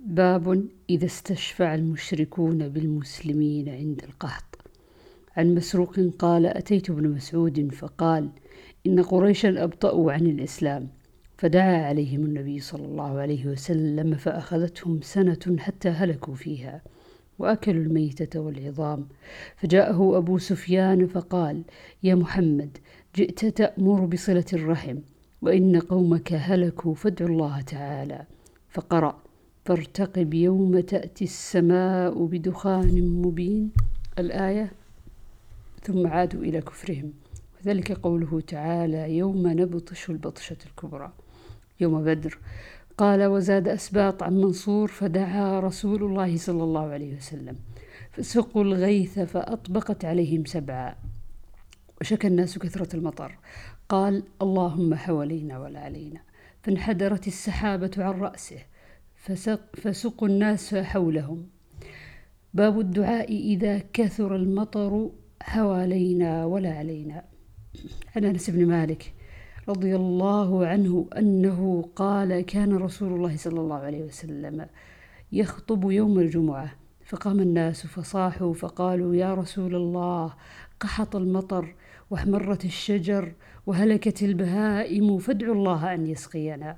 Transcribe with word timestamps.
باب 0.00 0.68
إذا 0.90 1.06
استشفع 1.06 1.74
المشركون 1.74 2.68
بالمسلمين 2.68 3.68
عند 3.68 4.02
القحط. 4.04 4.58
عن 5.36 5.54
مسروق 5.54 6.00
قال 6.18 6.46
أتيت 6.46 6.90
ابن 6.90 7.08
مسعود 7.08 7.74
فقال 7.74 8.30
إن 8.86 9.02
قريشا 9.02 9.64
أبطأوا 9.64 10.12
عن 10.12 10.26
الإسلام. 10.26 10.88
فدعا 11.38 11.86
عليهم 11.86 12.24
النبي 12.24 12.60
صلى 12.60 12.84
الله 12.84 13.18
عليه 13.18 13.46
وسلم 13.46 14.14
فأخذتهم 14.14 15.00
سنة 15.02 15.56
حتى 15.58 15.88
هلكوا 15.88 16.34
فيها 16.34 16.82
وأكلوا 17.38 17.82
الميتة 17.82 18.40
والعظام. 18.40 19.08
فجاءه 19.56 20.16
أبو 20.18 20.38
سفيان 20.38 21.06
فقال 21.06 21.62
يا 22.02 22.14
محمد 22.14 22.78
جئت 23.16 23.44
تأمر 23.46 24.04
بصلة 24.04 24.46
الرحم 24.52 24.98
وإن 25.42 25.80
قومك 25.80 26.32
هلكوا 26.32 26.94
فادعوا 26.94 27.30
الله 27.30 27.60
تعالى. 27.60 28.26
فقرأ 28.68 29.27
فارتقب 29.68 30.34
يوم 30.34 30.80
تأتي 30.80 31.24
السماء 31.24 32.24
بدخان 32.24 33.22
مبين. 33.22 33.70
الآية 34.18 34.72
ثم 35.82 36.06
عادوا 36.06 36.42
إلى 36.42 36.60
كفرهم. 36.60 37.12
وذلك 37.60 37.92
قوله 37.92 38.40
تعالى 38.40 39.16
يوم 39.16 39.46
نبطش 39.46 40.10
البطشة 40.10 40.56
الكبرى 40.66 41.12
يوم 41.80 42.04
بدر. 42.04 42.38
قال 42.98 43.24
وزاد 43.26 43.68
أسباط 43.68 44.22
عن 44.22 44.32
منصور 44.40 44.88
فدعا 44.88 45.60
رسول 45.60 46.02
الله 46.02 46.36
صلى 46.36 46.62
الله 46.64 46.86
عليه 46.86 47.16
وسلم 47.16 47.56
فسقوا 48.12 48.62
الغيث 48.62 49.18
فأطبقت 49.18 50.04
عليهم 50.04 50.44
سبعا. 50.44 50.94
وشكى 52.00 52.26
الناس 52.26 52.58
كثرة 52.58 52.96
المطر. 52.96 53.38
قال 53.88 54.22
اللهم 54.42 54.94
حوالينا 54.94 55.58
ولا 55.58 55.80
علينا. 55.80 56.20
فانحدرت 56.62 57.26
السحابة 57.26 57.90
عن 57.98 58.20
رأسه. 58.20 58.58
فسقوا 59.72 60.28
الناس 60.28 60.74
حولهم. 60.74 61.46
باب 62.54 62.80
الدعاء 62.80 63.32
إذا 63.32 63.78
كثر 63.92 64.36
المطر 64.36 65.10
حوالينا 65.42 66.44
ولا 66.44 66.72
علينا. 66.72 67.24
عن 68.16 68.24
أنس 68.24 68.50
بن 68.50 68.66
مالك 68.66 69.12
رضي 69.68 69.96
الله 69.96 70.66
عنه 70.66 71.06
أنه 71.18 71.90
قال 71.96 72.40
كان 72.40 72.76
رسول 72.76 73.12
الله 73.12 73.36
صلى 73.36 73.60
الله 73.60 73.76
عليه 73.76 74.02
وسلم 74.04 74.66
يخطب 75.32 75.90
يوم 75.90 76.18
الجمعة 76.18 76.72
فقام 77.04 77.40
الناس 77.40 77.86
فصاحوا 77.86 78.54
فقالوا 78.54 79.14
يا 79.14 79.34
رسول 79.34 79.74
الله 79.74 80.34
قحط 80.80 81.16
المطر 81.16 81.74
واحمرت 82.10 82.64
الشجر 82.64 83.32
وهلكت 83.66 84.22
البهائم 84.22 85.18
فادعوا 85.18 85.54
الله 85.54 85.94
أن 85.94 86.06
يسقينا. 86.06 86.76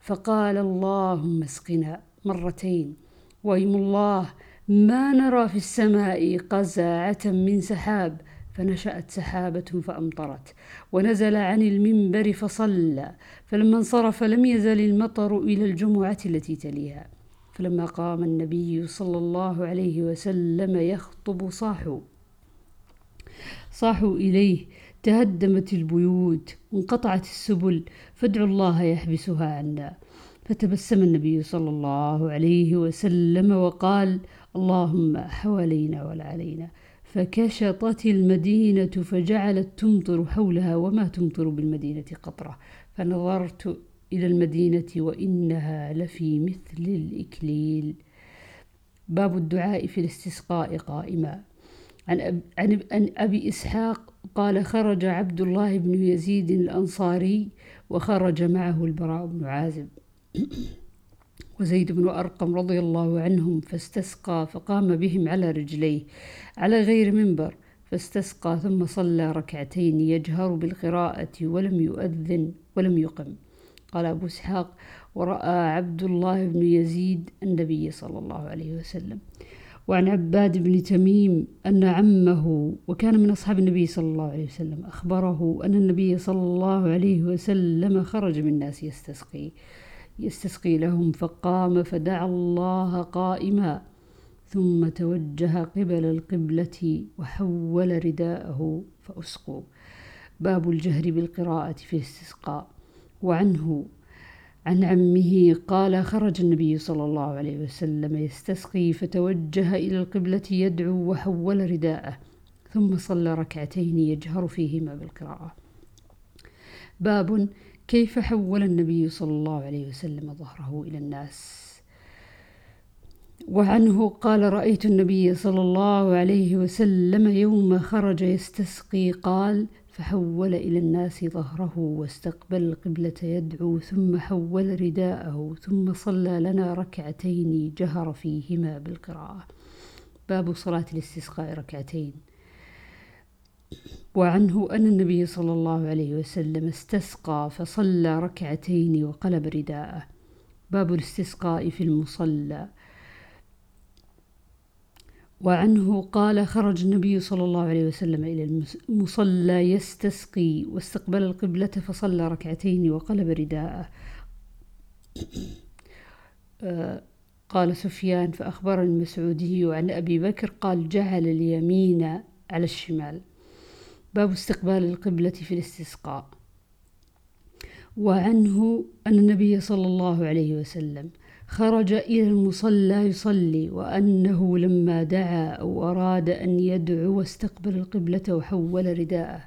فقال 0.00 0.56
اللهم 0.56 1.42
اسقنا 1.42 2.00
مرتين. 2.24 2.96
ويم 3.44 3.76
الله 3.76 4.28
ما 4.68 5.12
نرى 5.12 5.48
في 5.48 5.56
السماء 5.56 6.38
قزاعة 6.38 7.18
من 7.24 7.60
سحاب 7.60 8.20
فنشأت 8.54 9.10
سحابة 9.10 9.60
فأمطرت. 9.82 10.54
ونزل 10.92 11.36
عن 11.36 11.62
المنبر 11.62 12.32
فصلى 12.32 13.14
فلما 13.46 13.76
انصرف 13.76 14.22
لم 14.22 14.44
يزل 14.44 14.80
المطر 14.80 15.38
إلى 15.38 15.64
الجمعة 15.64 16.18
التي 16.26 16.56
تليها. 16.56 17.06
فلما 17.52 17.84
قام 17.84 18.24
النبي 18.24 18.86
صلى 18.86 19.18
الله 19.18 19.66
عليه 19.66 20.02
وسلم 20.02 20.76
يخطب 20.76 21.50
صاحوا 21.50 22.00
صاحوا 23.72 24.16
إليه 24.16 24.66
تهدمت 25.02 25.72
البيوت 25.72 26.56
وانقطعت 26.72 27.22
السبل 27.22 27.84
فادعوا 28.14 28.46
الله 28.46 28.82
يحبسها 28.82 29.46
عنا. 29.58 29.96
فتبسم 30.44 31.02
النبي 31.02 31.42
صلى 31.42 31.70
الله 31.70 32.30
عليه 32.30 32.76
وسلم 32.76 33.52
وقال 33.52 34.20
اللهم 34.56 35.16
حوالينا 35.16 36.06
ولا 36.08 36.24
علينا 36.24 36.70
فكشطت 37.04 38.06
المدينة 38.06 38.86
فجعلت 38.86 39.68
تمطر 39.76 40.24
حولها 40.24 40.76
وما 40.76 41.08
تمطر 41.08 41.48
بالمدينة 41.48 42.04
قطرة. 42.22 42.58
فنظرت 42.94 43.78
إلى 44.12 44.26
المدينة 44.26 44.86
وإنها 44.96 45.92
لفي 45.92 46.40
مثل 46.40 46.78
الإكليل. 46.78 47.94
باب 49.08 49.36
الدعاء 49.36 49.86
في 49.86 50.00
الاستسقاء 50.00 50.76
قائما. 50.76 51.42
عن, 52.08 52.20
أب 52.20 52.40
عن, 52.58 52.80
عن 52.92 53.10
أبي 53.16 53.48
إسحاق 53.48 54.14
قال 54.38 54.64
خرج 54.64 55.04
عبد 55.04 55.40
الله 55.40 55.78
بن 55.78 55.94
يزيد 55.94 56.50
الأنصاري 56.50 57.48
وخرج 57.90 58.42
معه 58.42 58.84
البراء 58.84 59.26
بن 59.26 59.44
عازب. 59.44 59.88
وزيد 61.60 61.92
بن 61.92 62.08
أرقم 62.08 62.54
رضي 62.54 62.78
الله 62.78 63.20
عنهم 63.20 63.60
فاستسقى 63.60 64.48
فقام 64.52 64.96
بهم 64.96 65.28
على 65.28 65.50
رجليه 65.50 66.02
على 66.58 66.80
غير 66.80 67.12
منبر 67.12 67.54
فاستسقى 67.84 68.58
ثم 68.62 68.86
صلى 68.86 69.32
ركعتين 69.32 70.00
يجهر 70.00 70.54
بالقراءة 70.54 71.36
ولم 71.42 71.80
يؤذن 71.80 72.52
ولم 72.76 72.98
يقم. 72.98 73.34
قال 73.92 74.06
أبو 74.06 74.26
إسحاق 74.26 74.76
ورأى 75.14 75.58
عبد 75.76 76.02
الله 76.02 76.46
بن 76.46 76.62
يزيد 76.62 77.30
النبي 77.42 77.90
صلى 77.90 78.18
الله 78.18 78.48
عليه 78.48 78.76
وسلم. 78.76 79.18
وعن 79.88 80.08
عباد 80.08 80.58
بن 80.58 80.82
تميم 80.82 81.46
أن 81.66 81.84
عمه 81.84 82.74
وكان 82.88 83.20
من 83.20 83.30
أصحاب 83.30 83.58
النبي 83.58 83.86
صلى 83.86 84.04
الله 84.04 84.30
عليه 84.30 84.44
وسلم 84.44 84.84
أخبره 84.84 85.58
أن 85.64 85.74
النبي 85.74 86.18
صلى 86.18 86.40
الله 86.40 86.88
عليه 86.88 87.22
وسلم 87.22 88.02
خرج 88.02 88.40
من 88.40 88.48
الناس 88.48 88.82
يستسقي 88.82 89.52
يستسقي 90.18 90.78
لهم 90.78 91.12
فقام 91.12 91.82
فدعا 91.82 92.26
الله 92.26 93.02
قائما 93.02 93.82
ثم 94.46 94.88
توجه 94.88 95.62
قبل 95.64 96.04
القبلة 96.04 97.04
وحول 97.18 98.04
رداءه 98.04 98.82
فأسقوا. 99.00 99.62
باب 100.40 100.70
الجهر 100.70 101.10
بالقراءة 101.10 101.72
في 101.72 101.96
الاستسقاء 101.96 102.66
وعنه 103.22 103.86
عن 104.68 104.84
عمه 104.84 105.56
قال 105.68 106.04
خرج 106.04 106.40
النبي 106.40 106.78
صلى 106.78 107.04
الله 107.04 107.22
عليه 107.22 107.58
وسلم 107.58 108.16
يستسقي 108.16 108.92
فتوجه 108.92 109.74
إلى 109.74 109.98
القبلة 109.98 110.42
يدعو 110.50 111.10
وحول 111.10 111.70
رداءه 111.70 112.18
ثم 112.70 112.96
صلى 112.96 113.34
ركعتين 113.34 113.98
يجهر 113.98 114.46
فيهما 114.46 114.94
بالقراءة. 114.94 115.54
باب 117.00 117.48
كيف 117.88 118.18
حول 118.18 118.62
النبي 118.62 119.08
صلى 119.08 119.30
الله 119.30 119.62
عليه 119.62 119.88
وسلم 119.88 120.34
ظهره 120.34 120.84
إلى 120.88 120.98
الناس؟ 120.98 121.68
وعنه 123.48 124.08
قال 124.08 124.52
رأيت 124.52 124.86
النبي 124.86 125.34
صلى 125.34 125.60
الله 125.60 126.14
عليه 126.14 126.56
وسلم 126.56 127.28
يوم 127.28 127.78
خرج 127.78 128.22
يستسقي 128.22 129.10
قال 129.10 129.66
فحول 129.98 130.54
إلى 130.54 130.78
الناس 130.78 131.24
ظهره 131.24 131.78
واستقبل 131.78 132.62
القبلة 132.62 133.14
يدعو 133.22 133.78
ثم 133.78 134.18
حول 134.18 134.80
رداءه 134.80 135.54
ثم 135.62 135.92
صلى 135.92 136.40
لنا 136.40 136.74
ركعتين 136.74 137.74
جهر 137.78 138.12
فيهما 138.12 138.78
بالقراءة. 138.78 139.46
باب 140.28 140.54
صلاة 140.54 140.84
الاستسقاء 140.92 141.54
ركعتين. 141.54 142.12
وعنه 144.14 144.68
أن 144.70 144.86
النبي 144.86 145.26
صلى 145.26 145.52
الله 145.52 145.86
عليه 145.86 146.14
وسلم 146.14 146.68
استسقى 146.68 147.50
فصلى 147.50 148.18
ركعتين 148.18 149.04
وقلب 149.04 149.46
رداءه. 149.46 150.06
باب 150.70 150.94
الاستسقاء 150.94 151.70
في 151.70 151.84
المصلى. 151.84 152.68
وعنه 155.40 156.02
قال 156.02 156.46
خرج 156.46 156.84
النبي 156.84 157.20
صلى 157.20 157.44
الله 157.44 157.62
عليه 157.62 157.86
وسلم 157.86 158.24
إلى 158.24 158.64
المصلى 158.88 159.72
يستسقي 159.72 160.64
واستقبل 160.64 161.22
القبلة 161.22 161.66
فصلى 161.66 162.28
ركعتين 162.28 162.90
وقلب 162.90 163.28
رداءه. 163.28 163.88
آه، 166.62 167.02
قال 167.48 167.76
سفيان 167.76 168.30
فأخبر 168.30 168.82
المسعودي 168.82 169.64
عن 169.64 169.90
أبي 169.90 170.18
بكر 170.18 170.50
قال 170.60 170.88
جعل 170.88 171.26
اليمين 171.26 172.20
على 172.50 172.64
الشمال. 172.64 173.20
باب 174.14 174.30
استقبال 174.30 174.84
القبلة 174.84 175.30
في 175.30 175.54
الاستسقاء. 175.54 176.30
وعنه 177.96 178.84
أن 179.06 179.18
النبي 179.18 179.60
صلى 179.60 179.86
الله 179.86 180.26
عليه 180.26 180.54
وسلم 180.56 181.10
خرج 181.48 181.92
إلى 181.92 182.22
المصلى 182.22 182.94
يصلي 182.94 183.70
وأنه 183.70 184.58
لما 184.58 185.02
دعا 185.02 185.48
أو 185.50 185.90
أراد 185.90 186.30
أن 186.30 186.60
يدعو 186.60 187.18
واستقبل 187.18 187.76
القبلة 187.76 188.22
وحول 188.28 188.98
رداءه. 188.98 189.40